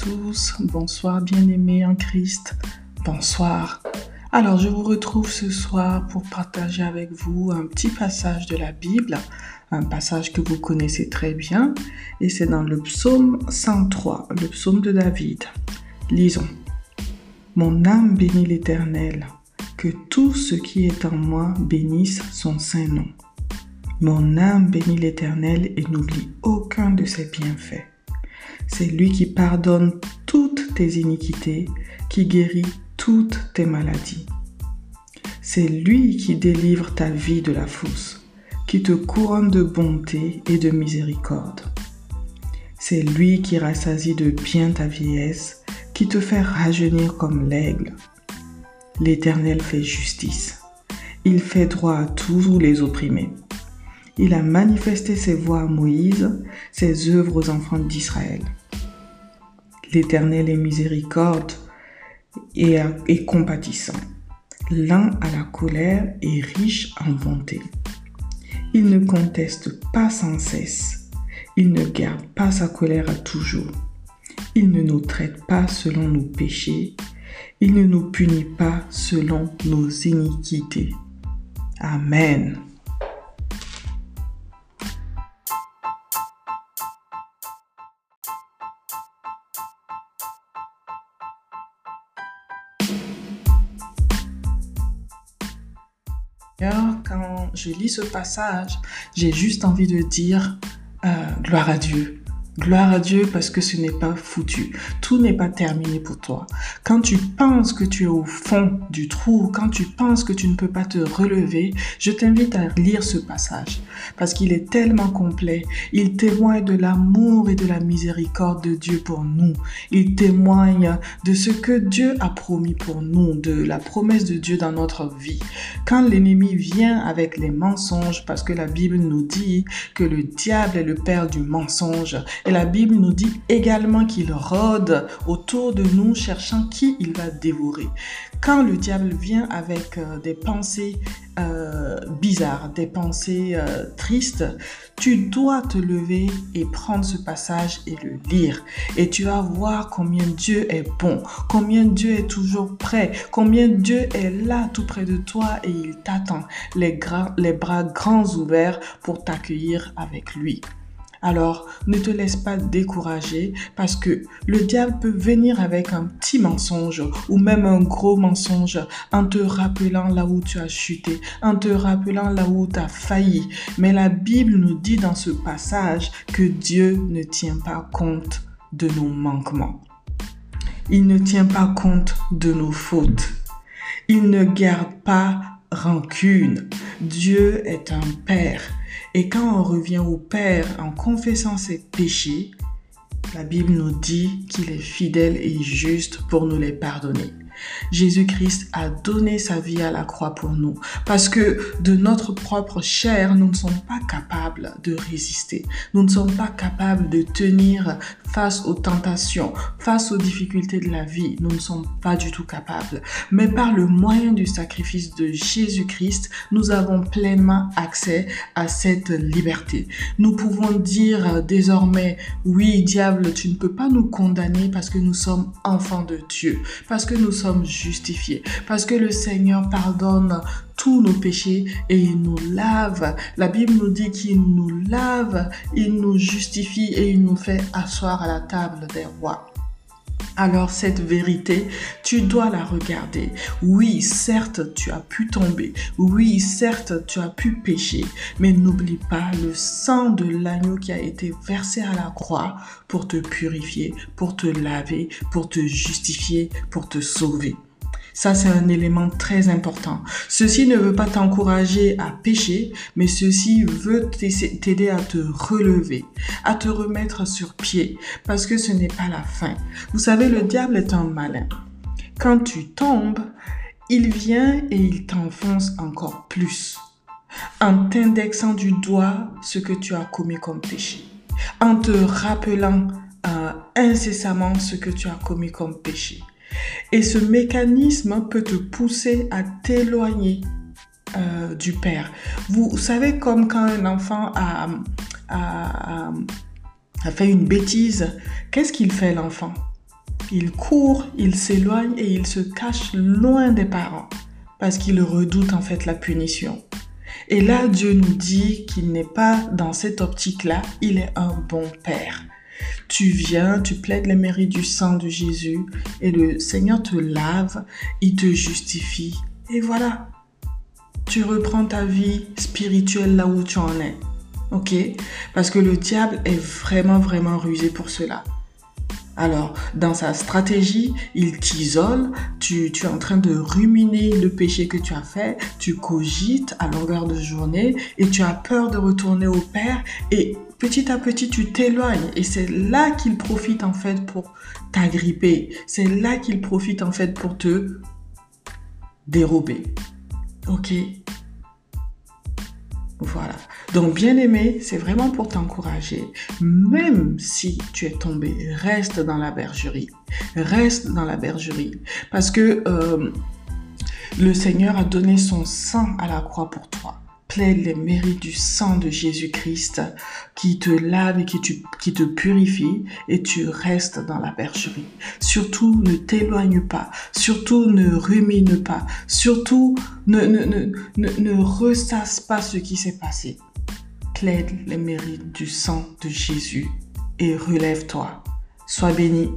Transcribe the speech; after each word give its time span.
tous, 0.00 0.54
bonsoir 0.60 1.20
bien-aimés 1.20 1.84
en 1.84 1.94
Christ, 1.94 2.56
bonsoir. 3.04 3.82
Alors 4.32 4.58
je 4.58 4.68
vous 4.68 4.82
retrouve 4.82 5.30
ce 5.30 5.50
soir 5.50 6.06
pour 6.06 6.22
partager 6.22 6.82
avec 6.82 7.12
vous 7.12 7.50
un 7.50 7.66
petit 7.66 7.88
passage 7.88 8.46
de 8.46 8.56
la 8.56 8.72
Bible, 8.72 9.18
un 9.70 9.82
passage 9.82 10.32
que 10.32 10.40
vous 10.40 10.58
connaissez 10.58 11.10
très 11.10 11.34
bien, 11.34 11.74
et 12.22 12.30
c'est 12.30 12.46
dans 12.46 12.62
le 12.62 12.78
psaume 12.78 13.40
103, 13.50 14.28
le 14.40 14.48
psaume 14.48 14.80
de 14.80 14.90
David. 14.90 15.44
Lisons. 16.10 16.48
Mon 17.54 17.84
âme 17.84 18.16
bénit 18.16 18.46
l'Éternel, 18.46 19.26
que 19.76 19.88
tout 20.08 20.32
ce 20.32 20.54
qui 20.54 20.86
est 20.86 21.04
en 21.04 21.14
moi 21.14 21.52
bénisse 21.58 22.22
son 22.32 22.58
saint 22.58 22.88
nom. 22.88 23.08
Mon 24.00 24.38
âme 24.38 24.70
bénit 24.70 24.96
l'Éternel 24.96 25.74
et 25.76 25.84
n'oublie 25.90 26.30
aucun 26.42 26.90
de 26.90 27.04
ses 27.04 27.26
bienfaits. 27.26 27.89
C'est 28.72 28.86
lui 28.86 29.10
qui 29.10 29.26
pardonne 29.26 30.00
toutes 30.26 30.74
tes 30.74 30.98
iniquités, 30.98 31.68
qui 32.08 32.26
guérit 32.26 32.66
toutes 32.96 33.50
tes 33.54 33.66
maladies. 33.66 34.26
C'est 35.42 35.68
lui 35.68 36.16
qui 36.16 36.36
délivre 36.36 36.94
ta 36.94 37.10
vie 37.10 37.42
de 37.42 37.52
la 37.52 37.66
fosse, 37.66 38.24
qui 38.66 38.82
te 38.82 38.92
couronne 38.92 39.50
de 39.50 39.62
bonté 39.62 40.42
et 40.48 40.58
de 40.58 40.70
miséricorde. 40.70 41.60
C'est 42.78 43.02
lui 43.02 43.42
qui 43.42 43.58
rassasie 43.58 44.14
de 44.14 44.30
bien 44.30 44.70
ta 44.70 44.86
vieillesse, 44.86 45.62
qui 45.92 46.08
te 46.08 46.20
fait 46.20 46.40
rajeunir 46.40 47.16
comme 47.16 47.48
l'aigle. 47.48 47.94
L'Éternel 49.00 49.60
fait 49.60 49.82
justice. 49.82 50.60
Il 51.24 51.40
fait 51.40 51.66
droit 51.66 51.96
à 51.96 52.06
tous 52.06 52.58
les 52.58 52.80
opprimés. 52.80 53.30
Il 54.18 54.34
a 54.34 54.42
manifesté 54.42 55.16
ses 55.16 55.34
voies 55.34 55.60
à 55.62 55.66
Moïse, 55.66 56.42
ses 56.72 57.10
œuvres 57.10 57.36
aux 57.36 57.50
enfants 57.50 57.78
d'Israël. 57.78 58.40
L'Éternel 59.92 60.48
est 60.48 60.56
miséricorde 60.56 61.52
et, 62.54 63.24
compatissant, 63.24 63.98
lent 64.70 65.10
à 65.20 65.30
la 65.30 65.42
colère 65.44 66.14
et 66.22 66.40
riche 66.40 66.94
en 67.00 67.10
bonté. 67.10 67.60
Il 68.72 68.84
ne 68.84 69.04
conteste 69.04 69.80
pas 69.92 70.10
sans 70.10 70.38
cesse. 70.38 71.10
Il 71.56 71.72
ne 71.72 71.84
garde 71.84 72.24
pas 72.36 72.52
sa 72.52 72.68
colère 72.68 73.10
à 73.10 73.14
toujours. 73.14 73.72
Il 74.54 74.70
ne 74.70 74.82
nous 74.82 75.00
traite 75.00 75.44
pas 75.46 75.66
selon 75.66 76.06
nos 76.06 76.22
péchés. 76.22 76.94
Il 77.60 77.74
ne 77.74 77.84
nous 77.84 78.10
punit 78.12 78.46
pas 78.56 78.84
selon 78.90 79.50
nos 79.66 79.88
iniquités. 79.88 80.90
Amen. 81.80 82.69
Quand 97.08 97.50
je 97.54 97.70
lis 97.70 97.88
ce 97.88 98.02
passage, 98.02 98.78
j'ai 99.16 99.32
juste 99.32 99.64
envie 99.64 99.86
de 99.86 100.02
dire 100.02 100.58
euh, 101.04 101.08
gloire 101.42 101.70
à 101.70 101.78
Dieu. 101.78 102.19
Gloire 102.58 102.92
à 102.92 102.98
Dieu 102.98 103.28
parce 103.32 103.48
que 103.48 103.60
ce 103.60 103.76
n'est 103.76 103.92
pas 103.92 104.14
foutu. 104.16 104.76
Tout 105.00 105.18
n'est 105.18 105.36
pas 105.36 105.48
terminé 105.48 106.00
pour 106.00 106.18
toi. 106.18 106.46
Quand 106.84 107.00
tu 107.00 107.16
penses 107.16 107.72
que 107.72 107.84
tu 107.84 108.04
es 108.04 108.08
au 108.08 108.24
fond 108.24 108.80
du 108.90 109.06
trou, 109.06 109.52
quand 109.54 109.68
tu 109.68 109.84
penses 109.84 110.24
que 110.24 110.32
tu 110.32 110.48
ne 110.48 110.56
peux 110.56 110.68
pas 110.68 110.84
te 110.84 110.98
relever, 110.98 111.72
je 112.00 112.10
t'invite 112.10 112.56
à 112.56 112.68
lire 112.76 113.04
ce 113.04 113.18
passage 113.18 113.80
parce 114.16 114.34
qu'il 114.34 114.52
est 114.52 114.68
tellement 114.68 115.08
complet. 115.10 115.62
Il 115.92 116.16
témoigne 116.16 116.64
de 116.64 116.76
l'amour 116.76 117.48
et 117.48 117.54
de 117.54 117.66
la 117.66 117.78
miséricorde 117.78 118.64
de 118.64 118.74
Dieu 118.74 118.98
pour 118.98 119.22
nous. 119.22 119.52
Il 119.92 120.16
témoigne 120.16 120.98
de 121.24 121.34
ce 121.34 121.50
que 121.50 121.78
Dieu 121.78 122.16
a 122.18 122.30
promis 122.30 122.74
pour 122.74 123.00
nous, 123.00 123.34
de 123.34 123.62
la 123.62 123.78
promesse 123.78 124.24
de 124.24 124.34
Dieu 124.34 124.56
dans 124.56 124.72
notre 124.72 125.08
vie. 125.16 125.40
Quand 125.86 126.02
l'ennemi 126.02 126.56
vient 126.56 126.98
avec 126.98 127.38
les 127.38 127.50
mensonges, 127.50 128.24
parce 128.26 128.42
que 128.42 128.52
la 128.52 128.66
Bible 128.66 128.96
nous 128.96 129.22
dit 129.22 129.64
que 129.94 130.04
le 130.04 130.24
diable 130.24 130.78
est 130.78 130.84
le 130.84 130.96
père 130.96 131.28
du 131.28 131.40
mensonge, 131.40 132.16
et 132.46 132.50
la 132.50 132.64
Bible 132.64 132.94
nous 132.94 133.12
dit 133.12 133.40
également 133.48 134.06
qu'il 134.06 134.32
rôde 134.32 135.06
autour 135.26 135.74
de 135.74 135.82
nous 135.82 136.14
cherchant 136.14 136.68
qui 136.68 136.96
il 137.00 137.16
va 137.16 137.30
dévorer. 137.30 137.88
Quand 138.40 138.62
le 138.62 138.78
diable 138.78 139.10
vient 139.14 139.46
avec 139.50 139.98
euh, 139.98 140.18
des 140.18 140.32
pensées 140.32 140.96
euh, 141.38 141.98
bizarres, 142.22 142.70
des 142.70 142.86
pensées 142.86 143.52
euh, 143.54 143.84
tristes, 143.96 144.44
tu 144.96 145.28
dois 145.28 145.60
te 145.60 145.76
lever 145.76 146.28
et 146.54 146.64
prendre 146.64 147.04
ce 147.04 147.18
passage 147.18 147.80
et 147.86 147.96
le 148.02 148.18
lire. 148.30 148.64
Et 148.96 149.10
tu 149.10 149.24
vas 149.24 149.42
voir 149.42 149.90
combien 149.90 150.26
Dieu 150.26 150.72
est 150.74 150.88
bon, 150.98 151.22
combien 151.50 151.84
Dieu 151.84 152.12
est 152.12 152.26
toujours 152.28 152.76
prêt, 152.78 153.12
combien 153.30 153.68
Dieu 153.68 154.08
est 154.14 154.30
là 154.30 154.70
tout 154.72 154.86
près 154.86 155.04
de 155.04 155.18
toi 155.18 155.58
et 155.62 155.70
il 155.70 155.96
t'attend, 155.98 156.40
les, 156.74 156.98
les 157.36 157.52
bras 157.52 157.84
grands 157.84 158.24
ouverts 158.36 158.80
pour 159.02 159.22
t'accueillir 159.22 159.92
avec 159.96 160.34
lui. 160.34 160.62
Alors, 161.22 161.66
ne 161.86 161.98
te 161.98 162.10
laisse 162.10 162.36
pas 162.36 162.56
décourager 162.56 163.52
parce 163.76 163.94
que 163.94 164.22
le 164.46 164.60
diable 164.64 164.98
peut 165.00 165.14
venir 165.14 165.60
avec 165.60 165.92
un 165.92 166.04
petit 166.04 166.38
mensonge 166.38 167.02
ou 167.28 167.38
même 167.38 167.66
un 167.66 167.80
gros 167.80 168.16
mensonge 168.16 168.80
en 169.12 169.26
te 169.26 169.38
rappelant 169.38 170.08
là 170.08 170.24
où 170.24 170.40
tu 170.40 170.58
as 170.58 170.68
chuté, 170.68 171.20
en 171.42 171.56
te 171.56 171.68
rappelant 171.68 172.30
là 172.30 172.48
où 172.48 172.66
tu 172.66 172.78
as 172.78 172.88
failli. 172.88 173.48
Mais 173.76 173.92
la 173.92 174.08
Bible 174.08 174.56
nous 174.56 174.78
dit 174.78 174.96
dans 174.96 175.14
ce 175.14 175.30
passage 175.30 176.10
que 176.32 176.42
Dieu 176.42 176.96
ne 176.96 177.22
tient 177.22 177.58
pas 177.58 177.88
compte 177.92 178.42
de 178.72 178.88
nos 178.88 179.08
manquements. 179.08 179.82
Il 180.88 181.06
ne 181.06 181.18
tient 181.18 181.44
pas 181.44 181.72
compte 181.76 182.16
de 182.32 182.52
nos 182.52 182.72
fautes. 182.72 183.28
Il 184.08 184.30
ne 184.30 184.42
garde 184.42 184.94
pas 185.04 185.40
rancune. 185.70 186.68
Dieu 187.00 187.62
est 187.66 187.92
un 187.92 188.00
Père 188.24 188.62
et 189.14 189.28
quand 189.28 189.58
on 189.58 189.62
revient 189.62 189.98
au 189.98 190.16
Père 190.16 190.66
en 190.78 190.90
confessant 190.90 191.56
ses 191.56 191.78
péchés, 191.78 192.50
la 193.34 193.44
Bible 193.44 193.72
nous 193.72 193.92
dit 193.92 194.46
qu'il 194.48 194.70
est 194.70 194.78
fidèle 194.78 195.36
et 195.36 195.62
juste 195.62 196.22
pour 196.28 196.46
nous 196.46 196.58
les 196.58 196.72
pardonner. 196.72 197.32
Jésus-Christ 197.92 198.68
a 198.72 198.88
donné 198.88 199.38
sa 199.38 199.60
vie 199.60 199.82
à 199.82 199.90
la 199.90 200.04
croix 200.04 200.34
pour 200.34 200.50
nous. 200.50 200.78
Parce 201.04 201.28
que 201.28 201.74
de 201.80 201.94
notre 201.94 202.32
propre 202.32 202.80
chair, 202.80 203.34
nous 203.34 203.48
ne 203.48 203.54
sommes 203.54 203.80
pas 203.86 204.00
capables 204.08 204.74
de 204.82 204.96
résister. 205.10 205.64
Nous 205.94 206.02
ne 206.02 206.08
sommes 206.08 206.32
pas 206.32 206.48
capables 206.48 207.08
de 207.08 207.22
tenir 207.22 207.98
face 208.32 208.64
aux 208.64 208.74
tentations, 208.74 209.52
face 209.78 210.12
aux 210.12 210.16
difficultés 210.16 210.80
de 210.80 210.90
la 210.90 211.04
vie. 211.04 211.36
Nous 211.40 211.50
ne 211.50 211.58
sommes 211.58 211.86
pas 212.00 212.16
du 212.16 212.30
tout 212.30 212.44
capables. 212.44 213.02
Mais 213.30 213.48
par 213.48 213.72
le 213.72 213.86
moyen 213.86 214.32
du 214.32 214.46
sacrifice 214.46 215.14
de 215.14 215.28
Jésus-Christ, 215.32 216.30
nous 216.52 216.70
avons 216.70 217.02
pleinement 217.02 217.70
accès 217.76 218.26
à 218.54 218.68
cette 218.68 219.10
liberté. 219.10 219.88
Nous 220.18 220.36
pouvons 220.36 220.72
dire 220.72 221.42
désormais, 221.42 222.16
oui, 222.44 222.82
diable, 222.82 223.32
tu 223.32 223.48
ne 223.48 223.54
peux 223.54 223.72
pas 223.72 223.88
nous 223.88 224.04
condamner 224.04 224.68
parce 224.70 224.90
que 224.90 224.98
nous 224.98 225.14
sommes 225.14 225.52
enfants 225.64 226.02
de 226.02 226.20
Dieu, 226.28 226.60
parce 226.88 227.04
que 227.04 227.14
nous 227.14 227.32
sommes 227.32 227.64
justifiés. 227.64 228.42
Parce 228.66 228.84
que 228.84 228.94
le 228.94 229.10
Seigneur 229.10 229.68
pardonne 229.68 230.40
tous 230.80 231.02
nos 231.02 231.12
péchés 231.12 231.66
et 231.90 231.98
il 231.98 232.22
nous 232.22 232.38
lave. 232.52 233.14
La 233.36 233.48
Bible 233.48 233.74
nous 233.74 233.90
dit 233.90 234.10
qu'il 234.10 234.40
nous 234.40 234.70
lave, 234.88 235.50
il 235.76 235.92
nous 235.96 236.16
justifie 236.16 236.94
et 236.94 237.10
il 237.10 237.22
nous 237.22 237.36
fait 237.36 237.62
asseoir 237.74 238.22
à 238.22 238.26
la 238.26 238.40
table 238.40 238.86
des 238.94 239.04
rois. 239.20 239.52
Alors 240.38 240.70
cette 240.70 241.00
vérité, 241.00 241.68
tu 242.02 242.22
dois 242.22 242.48
la 242.48 242.64
regarder. 242.64 243.30
Oui, 243.62 244.00
certes, 244.00 244.72
tu 244.72 244.90
as 244.90 245.00
pu 245.00 245.26
tomber. 245.26 245.74
Oui, 245.98 246.40
certes, 246.40 247.04
tu 247.06 247.18
as 247.20 247.28
pu 247.28 247.56
pécher. 247.56 248.06
Mais 248.38 248.52
n'oublie 248.52 249.00
pas 249.10 249.30
le 249.42 249.52
sang 249.52 250.08
de 250.08 250.24
l'agneau 250.24 250.76
qui 250.76 250.92
a 250.92 250.98
été 250.98 251.34
versé 251.46 251.82
à 251.82 251.92
la 251.92 252.10
croix 252.14 252.56
pour 252.88 253.06
te 253.06 253.18
purifier, 253.18 253.92
pour 254.16 254.34
te 254.34 254.46
laver, 254.46 255.10
pour 255.30 255.50
te 255.50 255.60
justifier, 255.60 256.48
pour 256.70 256.88
te 256.88 257.02
sauver. 257.02 257.54
Ça, 258.12 258.34
c'est 258.34 258.48
un 258.48 258.68
élément 258.68 259.08
très 259.08 259.48
important. 259.48 260.02
Ceci 260.28 260.66
ne 260.66 260.76
veut 260.76 260.94
pas 260.94 261.06
t'encourager 261.06 261.98
à 261.98 262.10
pécher, 262.22 262.72
mais 262.96 263.06
ceci 263.06 263.64
veut 263.64 264.10
t'aider 264.10 264.90
à 264.90 265.00
te 265.00 265.18
relever, 265.18 266.04
à 266.44 266.54
te 266.54 266.68
remettre 266.68 267.26
sur 267.26 267.54
pied, 267.54 267.98
parce 268.24 268.46
que 268.46 268.58
ce 268.58 268.72
n'est 268.72 268.88
pas 268.88 269.08
la 269.08 269.22
fin. 269.22 269.54
Vous 269.92 269.98
savez, 269.98 270.28
le 270.28 270.42
diable 270.42 270.76
est 270.76 270.92
un 270.92 271.04
malin. 271.04 271.48
Quand 272.18 272.38
tu 272.40 272.68
tombes, 272.68 273.20
il 273.88 274.12
vient 274.12 274.62
et 274.70 274.76
il 274.76 275.06
t'enfonce 275.06 275.72
encore 275.78 276.26
plus, 276.28 276.78
en 277.60 277.88
t'indexant 277.88 278.54
du 278.54 278.72
doigt 278.72 279.30
ce 279.42 279.58
que 279.58 279.72
tu 279.72 279.94
as 279.94 280.04
commis 280.04 280.36
comme 280.36 280.60
péché, 280.60 281.04
en 281.60 281.76
te 281.76 281.90
rappelant 281.90 282.88
euh, 283.26 283.52
incessamment 283.76 284.58
ce 284.58 284.76
que 284.76 284.90
tu 284.90 285.08
as 285.08 285.18
commis 285.24 285.50
comme 285.50 285.76
péché. 285.78 286.22
Et 286.92 287.02
ce 287.02 287.18
mécanisme 287.18 288.28
peut 288.28 288.42
te 288.42 288.54
pousser 288.54 289.28
à 289.30 289.42
t'éloigner 289.42 290.40
euh, 291.16 291.54
du 291.54 291.72
Père. 291.72 292.12
Vous 292.48 292.76
savez 292.76 293.18
comme 293.18 293.48
quand 293.48 293.64
un 293.64 293.86
enfant 293.86 294.32
a, 294.34 294.68
fait 297.10 297.28
une 297.28 297.46
bêtise, 297.46 298.18
qu'est-ce 298.50 298.72
qu'il 298.72 298.92
fait 298.92 299.14
l'enfant? 299.14 299.52
Il 300.32 300.52
court, 300.52 301.06
il 301.16 301.34
s'éloigne 301.34 301.94
et 301.96 302.12
il 302.12 302.26
se 302.26 302.40
cache 302.40 302.92
loin 302.94 303.50
des 303.50 303.64
parents 303.64 304.08
parce 304.60 304.78
qu'il 304.78 305.02
redoute 305.02 305.52
en 305.52 305.62
fait 305.62 305.86
la 305.86 305.94
punition. 305.94 306.62
Et 307.28 307.40
là, 307.40 307.66
Dieu 307.66 307.92
nous 307.94 308.14
dit 308.14 308.66
qu'il 308.66 308.92
n'est 308.92 309.04
pas 309.04 309.36
dans 309.52 309.72
cette 309.72 310.00
optique-là, 310.00 310.62
il 310.80 310.98
est 310.98 311.12
un 311.16 311.32
bon 311.48 311.64
Père. 311.82 312.24
Tu 312.90 313.04
viens, 313.04 313.60
tu 313.60 313.76
plaides 313.76 314.06
les 314.06 314.16
mérites 314.16 314.48
du 314.48 314.64
sang 314.64 314.96
de 314.96 315.08
Jésus 315.08 315.60
et 316.00 316.10
le 316.10 316.40
Seigneur 316.40 316.82
te 316.82 316.96
lave, 316.96 317.64
il 318.00 318.16
te 318.16 318.26
justifie. 318.26 319.16
Et 319.48 319.60
voilà, 319.60 320.08
tu 321.06 321.22
reprends 321.22 321.64
ta 321.64 321.84
vie 321.84 322.26
spirituelle 322.36 323.14
là 323.14 323.28
où 323.28 323.44
tu 323.44 323.58
en 323.58 323.80
es. 323.80 323.94
Ok? 324.50 324.74
Parce 325.34 325.50
que 325.50 325.60
le 325.60 325.76
diable 325.76 326.20
est 326.24 326.40
vraiment, 326.40 326.98
vraiment 326.98 327.38
rusé 327.38 327.68
pour 327.68 327.90
cela. 327.90 328.24
Alors, 329.16 329.54
dans 329.74 329.94
sa 329.94 330.12
stratégie, 330.12 330.92
il 331.14 331.38
t'isole, 331.38 332.10
tu, 332.40 332.72
tu, 332.72 332.86
es 332.86 332.88
en 332.88 332.98
train 332.98 333.18
de 333.18 333.36
ruminer 333.36 334.10
le 334.20 334.30
péché 334.30 334.66
que 334.66 334.78
tu 334.78 334.94
as 334.94 335.02
fait, 335.02 335.38
tu 335.60 335.76
cogites 335.76 336.56
à 336.58 336.66
longueur 336.66 337.06
de 337.06 337.14
journée 337.14 337.76
et 337.98 338.08
tu 338.08 338.22
as 338.22 338.34
peur 338.34 338.68
de 338.68 338.78
retourner 338.78 339.28
au 339.28 339.40
Père 339.40 339.84
et 340.10 340.36
petit 340.60 340.92
à 340.92 340.98
petit 340.98 341.30
tu 341.30 341.52
t'éloignes 341.52 342.10
et 342.14 342.22
c'est 342.22 342.46
là 342.46 342.90
qu'il 342.92 343.16
profite 343.16 343.64
en 343.64 343.72
fait 343.72 344.06
pour 344.06 344.34
t'agripper, 344.72 345.56
c'est 345.66 345.86
là 345.86 346.18
qu'il 346.18 346.40
profite 346.40 346.82
en 346.82 346.92
fait 346.92 347.14
pour 347.14 347.36
te 347.36 347.80
dérober. 349.08 349.64
Ok? 350.46 350.72
Voilà. 353.00 353.34
Donc, 353.72 353.94
bien 353.94 354.18
aimé, 354.18 354.58
c'est 354.60 354.76
vraiment 354.76 355.10
pour 355.10 355.28
t'encourager. 355.28 356.04
Même 356.42 357.18
si 357.18 357.56
tu 357.72 357.86
es 357.86 357.92
tombé, 357.92 358.34
reste 358.54 359.00
dans 359.00 359.16
la 359.16 359.30
bergerie. 359.30 359.88
Reste 360.36 360.90
dans 360.92 361.06
la 361.06 361.16
bergerie. 361.16 361.80
Parce 362.10 362.30
que 362.30 362.62
euh, 362.68 363.10
le 364.18 364.34
Seigneur 364.34 364.76
a 364.76 364.84
donné 364.84 365.16
son 365.16 365.46
sang 365.46 365.96
à 365.98 366.08
la 366.08 366.20
croix 366.20 366.50
pour 366.50 366.68
toi 366.68 367.00
plaide 367.30 367.64
les 367.64 367.74
mérites 367.74 368.20
du 368.20 368.32
sang 368.32 368.76
de 368.76 368.90
Jésus-Christ 368.90 369.80
qui 370.34 370.58
te 370.58 370.70
lave 370.70 371.20
et 371.20 371.24
qui, 371.24 371.40
te 371.40 372.02
purifie 372.02 372.84
et 373.08 373.22
tu 373.22 373.48
restes 373.48 374.04
dans 374.04 374.18
la 374.18 374.32
bergerie. 374.32 374.84
Surtout 375.20 375.80
ne 375.80 375.94
t'éloigne 375.94 376.60
pas, 376.62 376.90
surtout 377.12 377.70
ne 377.70 377.94
rumine 377.94 378.62
pas, 378.64 378.84
surtout 379.06 379.76
ne, 380.08 380.20
ne, 380.22 380.72
ne, 380.96 381.08
ne 381.20 381.40
ressasse 381.40 382.18
pas 382.18 382.42
ce 382.42 382.58
qui 382.58 382.76
s'est 382.76 382.98
passé. 382.98 383.38
Plaide 384.14 384.50
les 384.66 384.76
mérites 384.76 385.32
du 385.32 385.46
sang 385.46 385.86
de 386.02 386.08
Jésus 386.08 386.68
et 387.20 387.36
relève-toi. 387.36 388.24
Sois 388.66 388.92
béni. 388.92 389.30